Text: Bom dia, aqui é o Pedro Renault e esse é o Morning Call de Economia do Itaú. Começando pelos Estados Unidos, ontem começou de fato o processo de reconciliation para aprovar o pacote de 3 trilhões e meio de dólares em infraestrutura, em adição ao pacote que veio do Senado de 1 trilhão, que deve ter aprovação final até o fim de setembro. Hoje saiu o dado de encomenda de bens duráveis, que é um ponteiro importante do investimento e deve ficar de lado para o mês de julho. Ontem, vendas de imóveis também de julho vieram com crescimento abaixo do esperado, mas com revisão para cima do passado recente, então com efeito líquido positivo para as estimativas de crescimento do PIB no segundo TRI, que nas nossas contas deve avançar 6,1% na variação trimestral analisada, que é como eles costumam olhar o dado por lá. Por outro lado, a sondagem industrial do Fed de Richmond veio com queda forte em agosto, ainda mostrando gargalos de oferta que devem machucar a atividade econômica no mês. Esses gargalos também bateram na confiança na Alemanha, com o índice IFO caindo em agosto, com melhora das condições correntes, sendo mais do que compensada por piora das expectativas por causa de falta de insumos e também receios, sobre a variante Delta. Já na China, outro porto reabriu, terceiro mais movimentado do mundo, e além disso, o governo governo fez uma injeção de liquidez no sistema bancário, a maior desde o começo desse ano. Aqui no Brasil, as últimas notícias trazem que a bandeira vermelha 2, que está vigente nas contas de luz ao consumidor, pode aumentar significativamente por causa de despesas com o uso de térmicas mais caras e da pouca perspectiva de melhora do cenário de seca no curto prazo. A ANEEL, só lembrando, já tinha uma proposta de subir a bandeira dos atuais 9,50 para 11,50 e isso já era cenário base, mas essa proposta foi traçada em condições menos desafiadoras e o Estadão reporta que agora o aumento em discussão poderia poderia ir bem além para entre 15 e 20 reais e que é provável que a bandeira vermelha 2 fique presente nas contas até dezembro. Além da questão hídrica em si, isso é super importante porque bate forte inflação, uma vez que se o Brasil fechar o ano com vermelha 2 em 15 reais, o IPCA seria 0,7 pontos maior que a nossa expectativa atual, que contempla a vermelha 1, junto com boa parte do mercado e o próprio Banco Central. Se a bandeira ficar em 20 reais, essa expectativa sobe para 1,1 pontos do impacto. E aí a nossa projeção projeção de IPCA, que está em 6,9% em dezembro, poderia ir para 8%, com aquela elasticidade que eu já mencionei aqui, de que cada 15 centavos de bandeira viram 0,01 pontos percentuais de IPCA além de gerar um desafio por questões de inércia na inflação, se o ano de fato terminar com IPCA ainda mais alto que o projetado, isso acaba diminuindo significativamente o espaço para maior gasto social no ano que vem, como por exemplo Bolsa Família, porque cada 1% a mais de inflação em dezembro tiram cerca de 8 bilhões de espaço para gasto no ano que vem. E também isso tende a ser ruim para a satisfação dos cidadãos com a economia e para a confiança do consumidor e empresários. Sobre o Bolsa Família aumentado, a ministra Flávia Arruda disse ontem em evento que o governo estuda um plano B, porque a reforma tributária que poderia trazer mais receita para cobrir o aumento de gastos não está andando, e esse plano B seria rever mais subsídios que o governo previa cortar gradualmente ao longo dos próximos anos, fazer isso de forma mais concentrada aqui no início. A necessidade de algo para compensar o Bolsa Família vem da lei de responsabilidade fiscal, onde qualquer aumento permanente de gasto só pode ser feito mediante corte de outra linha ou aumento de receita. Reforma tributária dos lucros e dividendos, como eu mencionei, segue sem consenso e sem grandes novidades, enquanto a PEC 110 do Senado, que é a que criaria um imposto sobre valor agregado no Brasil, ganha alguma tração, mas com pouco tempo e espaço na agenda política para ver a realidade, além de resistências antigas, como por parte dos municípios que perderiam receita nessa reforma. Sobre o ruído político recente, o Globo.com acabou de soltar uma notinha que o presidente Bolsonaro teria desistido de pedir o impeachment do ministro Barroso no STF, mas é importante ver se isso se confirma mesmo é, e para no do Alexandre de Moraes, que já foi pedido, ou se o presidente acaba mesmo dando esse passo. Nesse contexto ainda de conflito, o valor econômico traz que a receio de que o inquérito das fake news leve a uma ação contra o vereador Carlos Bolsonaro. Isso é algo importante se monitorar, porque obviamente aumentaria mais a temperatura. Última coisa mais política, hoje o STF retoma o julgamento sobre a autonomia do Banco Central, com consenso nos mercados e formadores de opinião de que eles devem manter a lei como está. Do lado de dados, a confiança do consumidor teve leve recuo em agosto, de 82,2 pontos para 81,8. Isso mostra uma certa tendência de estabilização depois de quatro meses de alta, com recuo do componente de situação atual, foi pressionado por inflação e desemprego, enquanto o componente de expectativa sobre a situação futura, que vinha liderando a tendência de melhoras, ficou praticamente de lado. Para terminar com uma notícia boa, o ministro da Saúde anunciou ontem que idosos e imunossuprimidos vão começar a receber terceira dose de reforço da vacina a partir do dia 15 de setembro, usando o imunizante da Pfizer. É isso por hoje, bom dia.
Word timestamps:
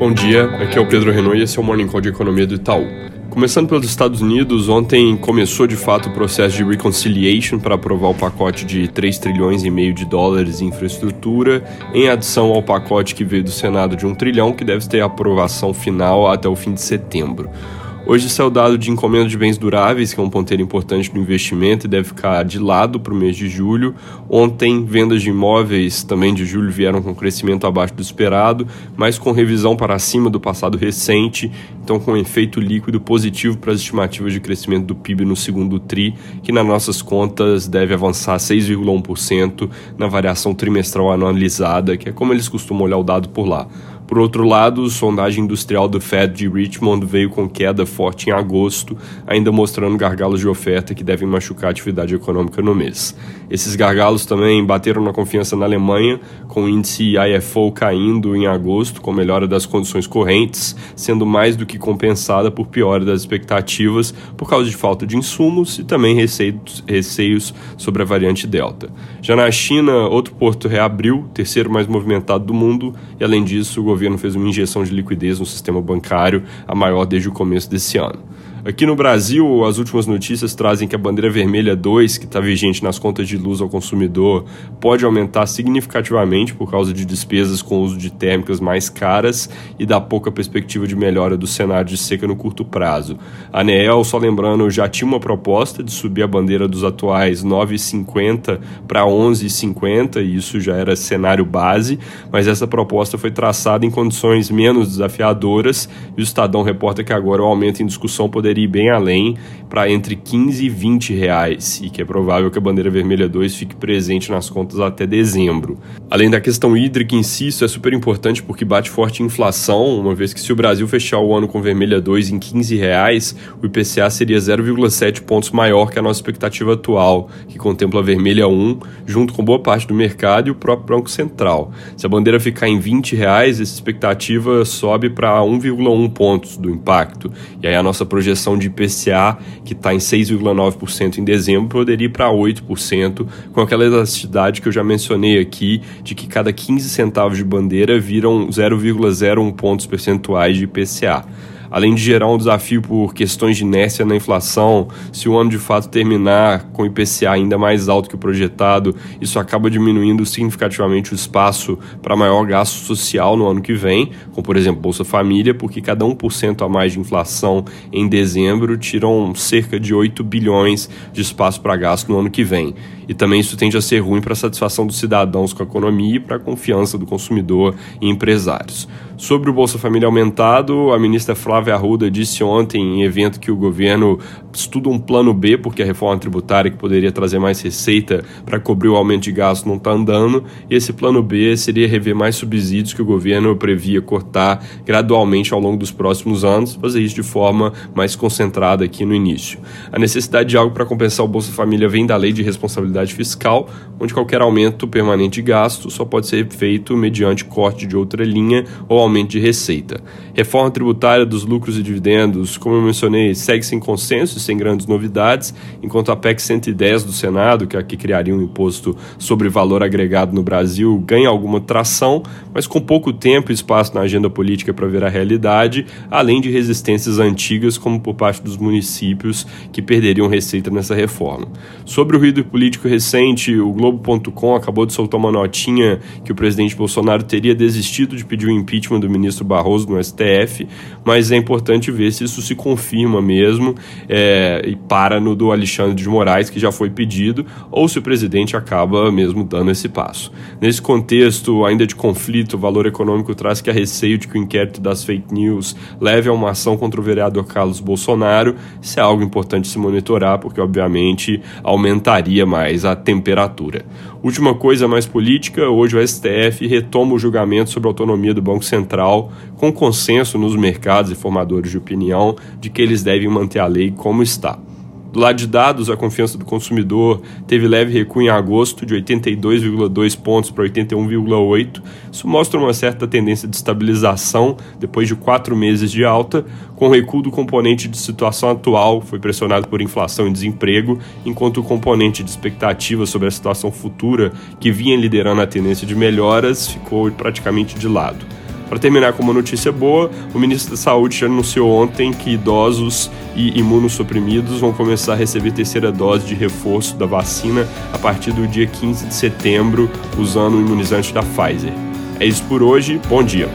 Bom 0.00 0.14
dia, 0.14 0.46
aqui 0.56 0.78
é 0.78 0.80
o 0.80 0.86
Pedro 0.86 1.12
Renault 1.12 1.38
e 1.38 1.42
esse 1.42 1.58
é 1.58 1.60
o 1.60 1.62
Morning 1.62 1.86
Call 1.86 2.00
de 2.00 2.08
Economia 2.08 2.46
do 2.46 2.54
Itaú. 2.54 2.86
Começando 3.28 3.68
pelos 3.68 3.84
Estados 3.84 4.22
Unidos, 4.22 4.66
ontem 4.66 5.14
começou 5.14 5.66
de 5.66 5.76
fato 5.76 6.08
o 6.08 6.12
processo 6.14 6.56
de 6.56 6.64
reconciliation 6.64 7.58
para 7.58 7.74
aprovar 7.74 8.08
o 8.08 8.14
pacote 8.14 8.64
de 8.64 8.88
3 8.88 9.18
trilhões 9.18 9.62
e 9.62 9.70
meio 9.70 9.92
de 9.92 10.06
dólares 10.06 10.62
em 10.62 10.68
infraestrutura, 10.68 11.62
em 11.92 12.08
adição 12.08 12.50
ao 12.50 12.62
pacote 12.62 13.14
que 13.14 13.24
veio 13.24 13.44
do 13.44 13.50
Senado 13.50 13.94
de 13.94 14.06
1 14.06 14.14
trilhão, 14.14 14.54
que 14.54 14.64
deve 14.64 14.88
ter 14.88 15.02
aprovação 15.02 15.74
final 15.74 16.26
até 16.32 16.48
o 16.48 16.56
fim 16.56 16.72
de 16.72 16.80
setembro. 16.80 17.50
Hoje 18.06 18.30
saiu 18.30 18.46
o 18.48 18.50
dado 18.50 18.78
de 18.78 18.90
encomenda 18.90 19.28
de 19.28 19.36
bens 19.36 19.58
duráveis, 19.58 20.12
que 20.12 20.18
é 20.18 20.22
um 20.22 20.30
ponteiro 20.30 20.62
importante 20.62 21.12
do 21.12 21.20
investimento 21.20 21.86
e 21.86 21.88
deve 21.88 22.08
ficar 22.08 22.42
de 22.44 22.58
lado 22.58 22.98
para 22.98 23.12
o 23.12 23.16
mês 23.16 23.36
de 23.36 23.48
julho. 23.48 23.94
Ontem, 24.28 24.84
vendas 24.84 25.22
de 25.22 25.28
imóveis 25.28 26.02
também 26.02 26.32
de 26.32 26.46
julho 26.46 26.72
vieram 26.72 27.02
com 27.02 27.14
crescimento 27.14 27.66
abaixo 27.66 27.94
do 27.94 28.02
esperado, 28.02 28.66
mas 28.96 29.18
com 29.18 29.32
revisão 29.32 29.76
para 29.76 29.98
cima 29.98 30.30
do 30.30 30.40
passado 30.40 30.78
recente, 30.78 31.52
então 31.84 32.00
com 32.00 32.16
efeito 32.16 32.58
líquido 32.58 33.00
positivo 33.00 33.58
para 33.58 33.72
as 33.72 33.80
estimativas 33.80 34.32
de 34.32 34.40
crescimento 34.40 34.86
do 34.86 34.94
PIB 34.94 35.26
no 35.26 35.36
segundo 35.36 35.78
TRI, 35.78 36.14
que 36.42 36.52
nas 36.52 36.66
nossas 36.66 37.02
contas 37.02 37.68
deve 37.68 37.92
avançar 37.92 38.38
6,1% 38.38 39.68
na 39.98 40.08
variação 40.08 40.54
trimestral 40.54 41.12
analisada, 41.12 41.96
que 41.98 42.08
é 42.08 42.12
como 42.12 42.32
eles 42.32 42.48
costumam 42.48 42.84
olhar 42.84 42.96
o 42.96 43.04
dado 43.04 43.28
por 43.28 43.46
lá. 43.46 43.68
Por 44.10 44.18
outro 44.18 44.44
lado, 44.44 44.84
a 44.84 44.90
sondagem 44.90 45.44
industrial 45.44 45.86
do 45.86 46.00
Fed 46.00 46.34
de 46.34 46.48
Richmond 46.48 47.06
veio 47.06 47.30
com 47.30 47.48
queda 47.48 47.86
forte 47.86 48.28
em 48.28 48.32
agosto, 48.32 48.98
ainda 49.24 49.52
mostrando 49.52 49.96
gargalos 49.96 50.40
de 50.40 50.48
oferta 50.48 50.96
que 50.96 51.04
devem 51.04 51.28
machucar 51.28 51.68
a 51.68 51.70
atividade 51.70 52.12
econômica 52.12 52.60
no 52.60 52.74
mês. 52.74 53.16
Esses 53.48 53.76
gargalos 53.76 54.26
também 54.26 54.64
bateram 54.64 55.00
na 55.00 55.12
confiança 55.12 55.54
na 55.54 55.64
Alemanha, 55.64 56.20
com 56.48 56.64
o 56.64 56.68
índice 56.68 57.14
IFO 57.36 57.70
caindo 57.70 58.34
em 58.34 58.48
agosto, 58.48 59.00
com 59.00 59.12
melhora 59.12 59.46
das 59.46 59.64
condições 59.64 60.08
correntes, 60.08 60.74
sendo 60.96 61.24
mais 61.24 61.54
do 61.54 61.64
que 61.64 61.78
compensada 61.78 62.50
por 62.50 62.66
piora 62.66 63.04
das 63.04 63.20
expectativas 63.20 64.12
por 64.36 64.50
causa 64.50 64.68
de 64.68 64.76
falta 64.76 65.06
de 65.06 65.16
insumos 65.16 65.78
e 65.78 65.84
também 65.84 66.16
receios, 66.16 67.54
sobre 67.76 68.02
a 68.02 68.04
variante 68.04 68.44
Delta. 68.44 68.90
Já 69.22 69.36
na 69.36 69.48
China, 69.52 70.08
outro 70.08 70.34
porto 70.34 70.66
reabriu, 70.66 71.26
terceiro 71.32 71.70
mais 71.70 71.86
movimentado 71.86 72.44
do 72.44 72.52
mundo, 72.52 72.92
e 73.20 73.22
além 73.22 73.44
disso, 73.44 73.80
o 73.80 73.84
governo 73.84 73.99
governo 74.00 74.16
fez 74.16 74.34
uma 74.34 74.48
injeção 74.48 74.82
de 74.82 74.90
liquidez 74.90 75.38
no 75.38 75.44
sistema 75.44 75.82
bancário, 75.82 76.42
a 76.66 76.74
maior 76.74 77.04
desde 77.04 77.28
o 77.28 77.32
começo 77.32 77.68
desse 77.68 77.98
ano. 77.98 78.18
Aqui 78.62 78.84
no 78.84 78.94
Brasil, 78.94 79.64
as 79.64 79.78
últimas 79.78 80.06
notícias 80.06 80.54
trazem 80.54 80.86
que 80.86 80.94
a 80.94 80.98
bandeira 80.98 81.30
vermelha 81.30 81.74
2, 81.74 82.18
que 82.18 82.26
está 82.26 82.40
vigente 82.40 82.84
nas 82.84 82.98
contas 82.98 83.26
de 83.26 83.38
luz 83.38 83.58
ao 83.62 83.70
consumidor, 83.70 84.44
pode 84.78 85.02
aumentar 85.02 85.46
significativamente 85.46 86.52
por 86.52 86.70
causa 86.70 86.92
de 86.92 87.06
despesas 87.06 87.62
com 87.62 87.78
o 87.78 87.80
uso 87.80 87.96
de 87.96 88.10
térmicas 88.10 88.60
mais 88.60 88.90
caras 88.90 89.48
e 89.78 89.86
da 89.86 89.98
pouca 89.98 90.30
perspectiva 90.30 90.86
de 90.86 90.94
melhora 90.94 91.38
do 91.38 91.46
cenário 91.46 91.86
de 91.86 91.96
seca 91.96 92.26
no 92.26 92.36
curto 92.36 92.62
prazo. 92.62 93.16
A 93.50 93.60
ANEEL, 93.60 94.04
só 94.04 94.18
lembrando, 94.18 94.68
já 94.68 94.86
tinha 94.86 95.08
uma 95.08 95.20
proposta 95.20 95.82
de 95.82 95.90
subir 95.90 96.22
a 96.22 96.28
bandeira 96.28 96.68
dos 96.68 96.84
atuais 96.84 97.42
9,50 97.42 98.60
para 98.86 99.04
11,50 99.04 100.22
e 100.22 100.36
isso 100.36 100.60
já 100.60 100.76
era 100.76 100.94
cenário 100.96 101.46
base, 101.46 101.98
mas 102.30 102.46
essa 102.46 102.66
proposta 102.66 103.16
foi 103.16 103.30
traçada 103.30 103.86
em 103.86 103.90
condições 103.90 104.50
menos 104.50 104.88
desafiadoras 104.88 105.88
e 106.14 106.20
o 106.20 106.22
Estadão 106.22 106.62
reporta 106.62 107.02
que 107.02 107.12
agora 107.14 107.40
o 107.40 107.46
aumento 107.46 107.82
em 107.82 107.86
discussão 107.86 108.28
poderia 108.28 108.49
poderia 108.50 108.64
ir 108.64 108.68
bem 108.68 108.90
além 108.90 109.36
para 109.70 109.88
entre 109.88 110.16
15 110.16 110.64
e 110.64 110.68
20 110.68 111.14
reais 111.14 111.80
e 111.80 111.88
que 111.88 112.02
é 112.02 112.04
provável 112.04 112.50
que 112.50 112.58
a 112.58 112.60
bandeira 112.60 112.90
vermelha 112.90 113.28
2 113.28 113.54
fique 113.54 113.76
presente 113.76 114.28
nas 114.28 114.50
contas 114.50 114.80
até 114.80 115.06
dezembro. 115.06 115.78
Além 116.10 116.28
da 116.28 116.40
questão 116.40 116.76
hídrica 116.76 117.14
em 117.14 117.22
si, 117.22 117.46
isso 117.46 117.64
é 117.64 117.68
super 117.68 117.92
importante 117.92 118.42
porque 118.42 118.64
bate 118.64 118.90
forte 118.90 119.22
inflação, 119.22 120.00
uma 120.00 120.12
vez 120.12 120.34
que 120.34 120.40
se 120.40 120.52
o 120.52 120.56
Brasil 120.56 120.88
fechar 120.88 121.20
o 121.20 121.32
ano 121.32 121.46
com 121.46 121.62
vermelha 121.62 122.00
2 122.00 122.30
em 122.30 122.38
15 122.40 122.74
reais, 122.74 123.36
o 123.62 123.66
IPCA 123.66 124.10
seria 124.10 124.38
0,7 124.38 125.22
pontos 125.22 125.50
maior 125.52 125.92
que 125.92 126.00
a 126.00 126.02
nossa 126.02 126.18
expectativa 126.18 126.72
atual, 126.72 127.30
que 127.46 127.56
contempla 127.56 128.00
a 128.00 128.02
vermelha 128.02 128.48
1, 128.48 128.80
junto 129.06 129.32
com 129.32 129.44
boa 129.44 129.60
parte 129.60 129.86
do 129.86 129.94
mercado 129.94 130.48
e 130.48 130.50
o 130.50 130.54
próprio 130.56 130.96
Banco 130.96 131.08
Central. 131.08 131.70
Se 131.96 132.04
a 132.04 132.08
bandeira 132.08 132.40
ficar 132.40 132.68
em 132.68 132.80
20 132.80 133.14
reais, 133.14 133.60
essa 133.60 133.72
expectativa 133.72 134.64
sobe 134.64 135.08
para 135.08 135.38
1,1 135.42 136.10
pontos 136.12 136.56
do 136.56 136.68
impacto. 136.68 137.32
E 137.62 137.68
aí 137.68 137.76
a 137.76 137.82
nossa 137.84 138.04
projeção 138.04 138.39
projeção 138.40 138.56
de 138.56 138.68
IPCA, 138.68 139.38
que 139.64 139.74
está 139.74 139.92
em 139.92 139.98
6,9% 139.98 141.18
em 141.18 141.24
dezembro, 141.24 141.68
poderia 141.68 142.06
ir 142.06 142.10
para 142.10 142.30
8%, 142.30 143.26
com 143.52 143.60
aquela 143.60 143.84
elasticidade 143.84 144.62
que 144.62 144.68
eu 144.68 144.72
já 144.72 144.82
mencionei 144.82 145.38
aqui, 145.38 145.82
de 146.02 146.14
que 146.14 146.26
cada 146.26 146.52
15 146.52 146.88
centavos 146.88 147.36
de 147.36 147.44
bandeira 147.44 148.00
viram 148.00 148.48
0,01 148.48 149.52
pontos 149.52 149.86
percentuais 149.86 150.56
de 150.56 150.64
IPCA 150.64 151.24
além 151.70 151.94
de 151.94 152.02
gerar 152.02 152.28
um 152.28 152.36
desafio 152.36 152.82
por 152.82 153.14
questões 153.14 153.56
de 153.56 153.62
inércia 153.62 154.04
na 154.04 154.16
inflação, 154.16 154.88
se 155.12 155.28
o 155.28 155.38
ano 155.38 155.50
de 155.50 155.58
fato 155.58 155.88
terminar 155.88 156.70
com 156.72 156.84
IPCA 156.84 157.30
ainda 157.30 157.56
mais 157.56 157.88
alto 157.88 158.08
que 158.08 158.14
o 158.14 158.18
projetado, 158.18 158.94
isso 159.20 159.38
acaba 159.38 159.70
diminuindo 159.70 160.26
significativamente 160.26 161.12
o 161.12 161.14
espaço 161.14 161.78
para 162.02 162.16
maior 162.16 162.44
gasto 162.46 162.84
social 162.84 163.36
no 163.36 163.46
ano 163.46 163.60
que 163.60 163.74
vem, 163.74 164.10
como 164.32 164.42
por 164.42 164.56
exemplo 164.56 164.80
Bolsa 164.80 165.04
Família, 165.04 165.54
porque 165.54 165.80
cada 165.80 166.04
1% 166.04 166.64
a 166.64 166.68
mais 166.68 166.92
de 166.92 167.00
inflação 167.00 167.64
em 167.92 168.08
dezembro 168.08 168.76
tiram 168.76 169.34
cerca 169.34 169.78
de 169.78 169.94
8 169.94 170.24
bilhões 170.24 170.88
de 171.12 171.22
espaço 171.22 171.60
para 171.60 171.76
gasto 171.76 172.08
no 172.08 172.18
ano 172.18 172.30
que 172.30 172.42
vem. 172.42 172.74
E 173.08 173.14
também 173.14 173.40
isso 173.40 173.56
tende 173.56 173.76
a 173.76 173.82
ser 173.82 173.98
ruim 173.98 174.20
para 174.20 174.34
a 174.34 174.36
satisfação 174.36 174.86
dos 174.86 174.96
cidadãos 174.96 175.52
com 175.52 175.62
a 175.62 175.66
economia 175.66 176.16
e 176.16 176.20
para 176.20 176.36
a 176.36 176.38
confiança 176.38 176.96
do 176.96 177.04
consumidor 177.04 177.74
e 178.00 178.08
empresários. 178.08 178.88
Sobre 179.20 179.50
o 179.50 179.52
Bolsa 179.52 179.78
Família 179.78 180.06
aumentado, 180.06 180.94
a 180.94 180.98
ministra 180.98 181.34
Flávia 181.34 181.74
Arruda 181.74 182.10
disse 182.10 182.42
ontem 182.42 182.80
em 182.80 183.02
evento 183.02 183.38
que 183.38 183.50
o 183.50 183.54
governo 183.54 184.18
estuda 184.50 184.88
um 184.88 184.98
plano 184.98 185.34
B, 185.34 185.58
porque 185.58 185.82
a 185.82 185.84
reforma 185.84 186.18
tributária 186.18 186.70
que 186.70 186.78
poderia 186.78 187.12
trazer 187.12 187.38
mais 187.38 187.60
receita 187.60 188.24
para 188.46 188.58
cobrir 188.58 188.88
o 188.88 188.96
aumento 188.96 189.24
de 189.24 189.32
gastos 189.32 189.68
não 189.68 189.76
está 189.76 189.90
andando, 189.90 190.42
e 190.70 190.74
esse 190.74 190.94
plano 190.94 191.22
B 191.22 191.54
seria 191.54 191.86
rever 191.86 192.16
mais 192.16 192.34
subsídios 192.34 192.94
que 192.94 193.02
o 193.02 193.04
governo 193.04 193.54
previa 193.56 194.00
cortar 194.00 194.64
gradualmente 194.86 195.52
ao 195.52 195.60
longo 195.60 195.76
dos 195.76 195.92
próximos 195.92 196.42
anos, 196.42 196.74
fazer 196.76 197.02
isso 197.02 197.14
de 197.14 197.22
forma 197.22 197.74
mais 197.94 198.16
concentrada 198.16 198.86
aqui 198.86 199.04
no 199.04 199.14
início. 199.14 199.60
A 199.92 199.98
necessidade 199.98 200.48
de 200.48 200.56
algo 200.56 200.72
para 200.72 200.86
compensar 200.86 201.26
o 201.26 201.28
Bolsa 201.28 201.52
Família 201.52 201.90
vem 201.90 202.06
da 202.06 202.16
lei 202.16 202.32
de 202.32 202.42
responsabilidade 202.42 203.12
fiscal, 203.12 203.68
onde 204.00 204.14
qualquer 204.14 204.40
aumento 204.40 204.88
permanente 204.88 205.34
de 205.34 205.42
gasto 205.42 205.90
só 205.90 206.06
pode 206.06 206.26
ser 206.26 206.48
feito 206.48 206.96
mediante 206.96 207.44
corte 207.44 207.86
de 207.86 207.94
outra 207.94 208.24
linha 208.24 208.64
ou 208.88 208.98
aumento 208.98 209.09
de 209.26 209.38
receita. 209.38 210.00
Reforma 210.34 210.70
tributária 210.70 211.26
dos 211.26 211.44
lucros 211.44 211.78
e 211.78 211.82
dividendos, 211.82 212.56
como 212.56 212.76
eu 212.76 212.82
mencionei, 212.82 213.34
segue 213.34 213.64
sem 213.64 213.78
consenso 213.78 214.38
e 214.38 214.40
sem 214.40 214.56
grandes 214.56 214.86
novidades, 214.86 215.52
enquanto 215.82 216.12
a 216.12 216.16
PEC 216.16 216.40
110 216.40 217.04
do 217.04 217.12
Senado, 217.12 217.66
que 217.66 217.76
é 217.76 217.80
a 217.80 217.82
que 217.82 217.96
criaria 217.96 218.34
um 218.34 218.42
imposto 218.42 218.96
sobre 219.18 219.48
valor 219.48 219.82
agregado 219.82 220.34
no 220.34 220.42
Brasil, 220.42 221.02
ganha 221.04 221.28
alguma 221.28 221.60
tração, 221.60 222.22
mas 222.54 222.66
com 222.66 222.80
pouco 222.80 223.12
tempo 223.12 223.50
e 223.50 223.54
espaço 223.54 223.94
na 223.94 224.02
agenda 224.02 224.30
política 224.30 224.72
para 224.72 224.86
ver 224.86 225.04
a 225.04 225.08
realidade, 225.08 225.86
além 226.10 226.40
de 226.40 226.50
resistências 226.50 227.18
antigas, 227.18 227.76
como 227.76 228.00
por 228.00 228.14
parte 228.14 228.42
dos 228.42 228.56
municípios 228.56 229.46
que 229.72 229.82
perderiam 229.82 230.28
receita 230.28 230.70
nessa 230.70 230.94
reforma. 230.94 231.48
Sobre 231.84 232.16
o 232.16 232.20
ruído 232.20 232.44
político 232.44 232.88
recente, 232.88 233.56
o 233.58 233.72
Globo.com 233.72 234.54
acabou 234.54 234.86
de 234.86 234.92
soltar 234.92 235.18
uma 235.18 235.32
notinha 235.32 236.00
que 236.24 236.32
o 236.32 236.34
presidente 236.34 236.76
Bolsonaro 236.76 237.22
teria 237.22 237.54
desistido 237.54 238.16
de 238.16 238.24
pedir 238.24 238.46
o 238.46 238.50
impeachment 238.50 238.99
do 239.00 239.10
ministro 239.10 239.44
Barroso 239.44 239.88
no 239.88 240.02
STF, 240.02 240.66
mas 241.04 241.32
é 241.32 241.36
importante 241.36 241.90
ver 241.90 242.12
se 242.12 242.24
isso 242.24 242.42
se 242.42 242.54
confirma 242.54 243.20
mesmo 243.20 243.74
é, 244.08 244.62
e 244.66 244.76
para 244.76 245.20
no 245.20 245.34
do 245.34 245.50
Alexandre 245.50 245.94
de 245.94 246.08
Moraes, 246.08 246.50
que 246.50 246.60
já 246.60 246.70
foi 246.70 246.90
pedido, 246.90 247.44
ou 247.70 247.88
se 247.88 247.98
o 247.98 248.02
presidente 248.02 248.56
acaba 248.56 249.10
mesmo 249.10 249.42
dando 249.44 249.70
esse 249.70 249.88
passo. 249.88 250.32
Nesse 250.60 250.80
contexto 250.80 251.64
ainda 251.64 251.86
de 251.86 251.94
conflito, 251.94 252.54
o 252.54 252.58
valor 252.58 252.86
econômico 252.86 253.34
traz 253.34 253.60
que 253.60 253.70
a 253.70 253.72
receio 253.72 254.18
de 254.18 254.28
que 254.28 254.38
o 254.38 254.42
inquérito 254.42 254.80
das 254.80 255.04
fake 255.04 255.32
news 255.32 255.74
leve 256.00 256.28
a 256.28 256.32
uma 256.32 256.50
ação 256.50 256.76
contra 256.76 257.00
o 257.00 257.04
vereador 257.04 257.44
Carlos 257.44 257.80
Bolsonaro. 257.80 258.54
Isso 258.80 258.98
é 258.98 259.02
algo 259.02 259.22
importante 259.22 259.68
se 259.68 259.78
monitorar, 259.78 260.38
porque 260.38 260.60
obviamente 260.60 261.40
aumentaria 261.62 262.44
mais 262.44 262.84
a 262.84 262.94
temperatura. 262.94 263.84
Última 264.22 264.54
coisa 264.54 264.86
mais 264.86 265.06
política, 265.06 265.70
hoje 265.70 265.96
o 265.96 266.06
STF 266.06 266.66
retoma 266.66 267.14
o 267.14 267.18
julgamento 267.18 267.70
sobre 267.70 267.88
a 267.88 267.90
autonomia 267.90 268.34
do 268.34 268.42
Banco 268.42 268.62
Central, 268.62 268.89
com 269.56 269.72
consenso 269.72 270.38
nos 270.38 270.56
mercados 270.56 271.10
e 271.10 271.14
formadores 271.14 271.70
de 271.70 271.78
opinião 271.78 272.36
de 272.58 272.70
que 272.70 272.80
eles 272.80 273.02
devem 273.02 273.28
manter 273.28 273.58
a 273.58 273.66
lei 273.66 273.90
como 273.90 274.22
está. 274.22 274.58
Do 275.12 275.18
lado 275.18 275.36
de 275.36 275.46
dados, 275.48 275.90
a 275.90 275.96
confiança 275.96 276.38
do 276.38 276.44
consumidor 276.44 277.20
teve 277.44 277.66
leve 277.66 277.92
recuo 277.92 278.22
em 278.22 278.28
agosto, 278.28 278.86
de 278.86 278.94
82,2 278.94 280.16
pontos 280.16 280.52
para 280.52 280.64
81,8. 280.64 281.82
Isso 282.12 282.28
mostra 282.28 282.60
uma 282.60 282.72
certa 282.72 283.08
tendência 283.08 283.48
de 283.48 283.56
estabilização 283.56 284.56
depois 284.78 285.08
de 285.08 285.16
quatro 285.16 285.56
meses 285.56 285.90
de 285.90 286.04
alta, 286.04 286.44
com 286.76 286.88
recuo 286.88 287.22
do 287.22 287.30
componente 287.30 287.88
de 287.88 287.98
situação 287.98 288.50
atual, 288.50 289.00
foi 289.00 289.18
pressionado 289.18 289.66
por 289.66 289.82
inflação 289.82 290.28
e 290.28 290.32
desemprego, 290.32 290.98
enquanto 291.26 291.58
o 291.58 291.64
componente 291.64 292.22
de 292.22 292.30
expectativa 292.30 293.04
sobre 293.04 293.26
a 293.26 293.32
situação 293.32 293.72
futura, 293.72 294.32
que 294.60 294.70
vinha 294.70 294.96
liderando 294.96 295.40
a 295.40 295.46
tendência 295.46 295.86
de 295.86 295.96
melhoras, 295.96 296.68
ficou 296.68 297.10
praticamente 297.10 297.76
de 297.76 297.88
lado. 297.88 298.24
Para 298.70 298.78
terminar 298.78 299.14
com 299.14 299.22
uma 299.24 299.32
notícia 299.32 299.72
boa, 299.72 300.08
o 300.32 300.38
ministro 300.38 300.70
da 300.70 300.76
Saúde 300.76 301.24
anunciou 301.24 301.68
ontem 301.68 302.12
que 302.12 302.30
idosos 302.30 303.10
e 303.34 303.58
imunossuprimidos 303.58 304.60
vão 304.60 304.72
começar 304.72 305.14
a 305.14 305.16
receber 305.16 305.50
terceira 305.50 305.90
dose 305.90 306.24
de 306.24 306.36
reforço 306.36 306.96
da 306.96 307.04
vacina 307.04 307.66
a 307.92 307.98
partir 307.98 308.30
do 308.30 308.46
dia 308.46 308.68
15 308.68 309.06
de 309.06 309.14
setembro, 309.14 309.90
usando 310.16 310.54
o 310.54 310.60
imunizante 310.60 311.12
da 311.12 311.20
Pfizer. 311.20 311.72
É 312.20 312.24
isso 312.24 312.44
por 312.44 312.62
hoje, 312.62 313.00
bom 313.08 313.24
dia. 313.24 313.48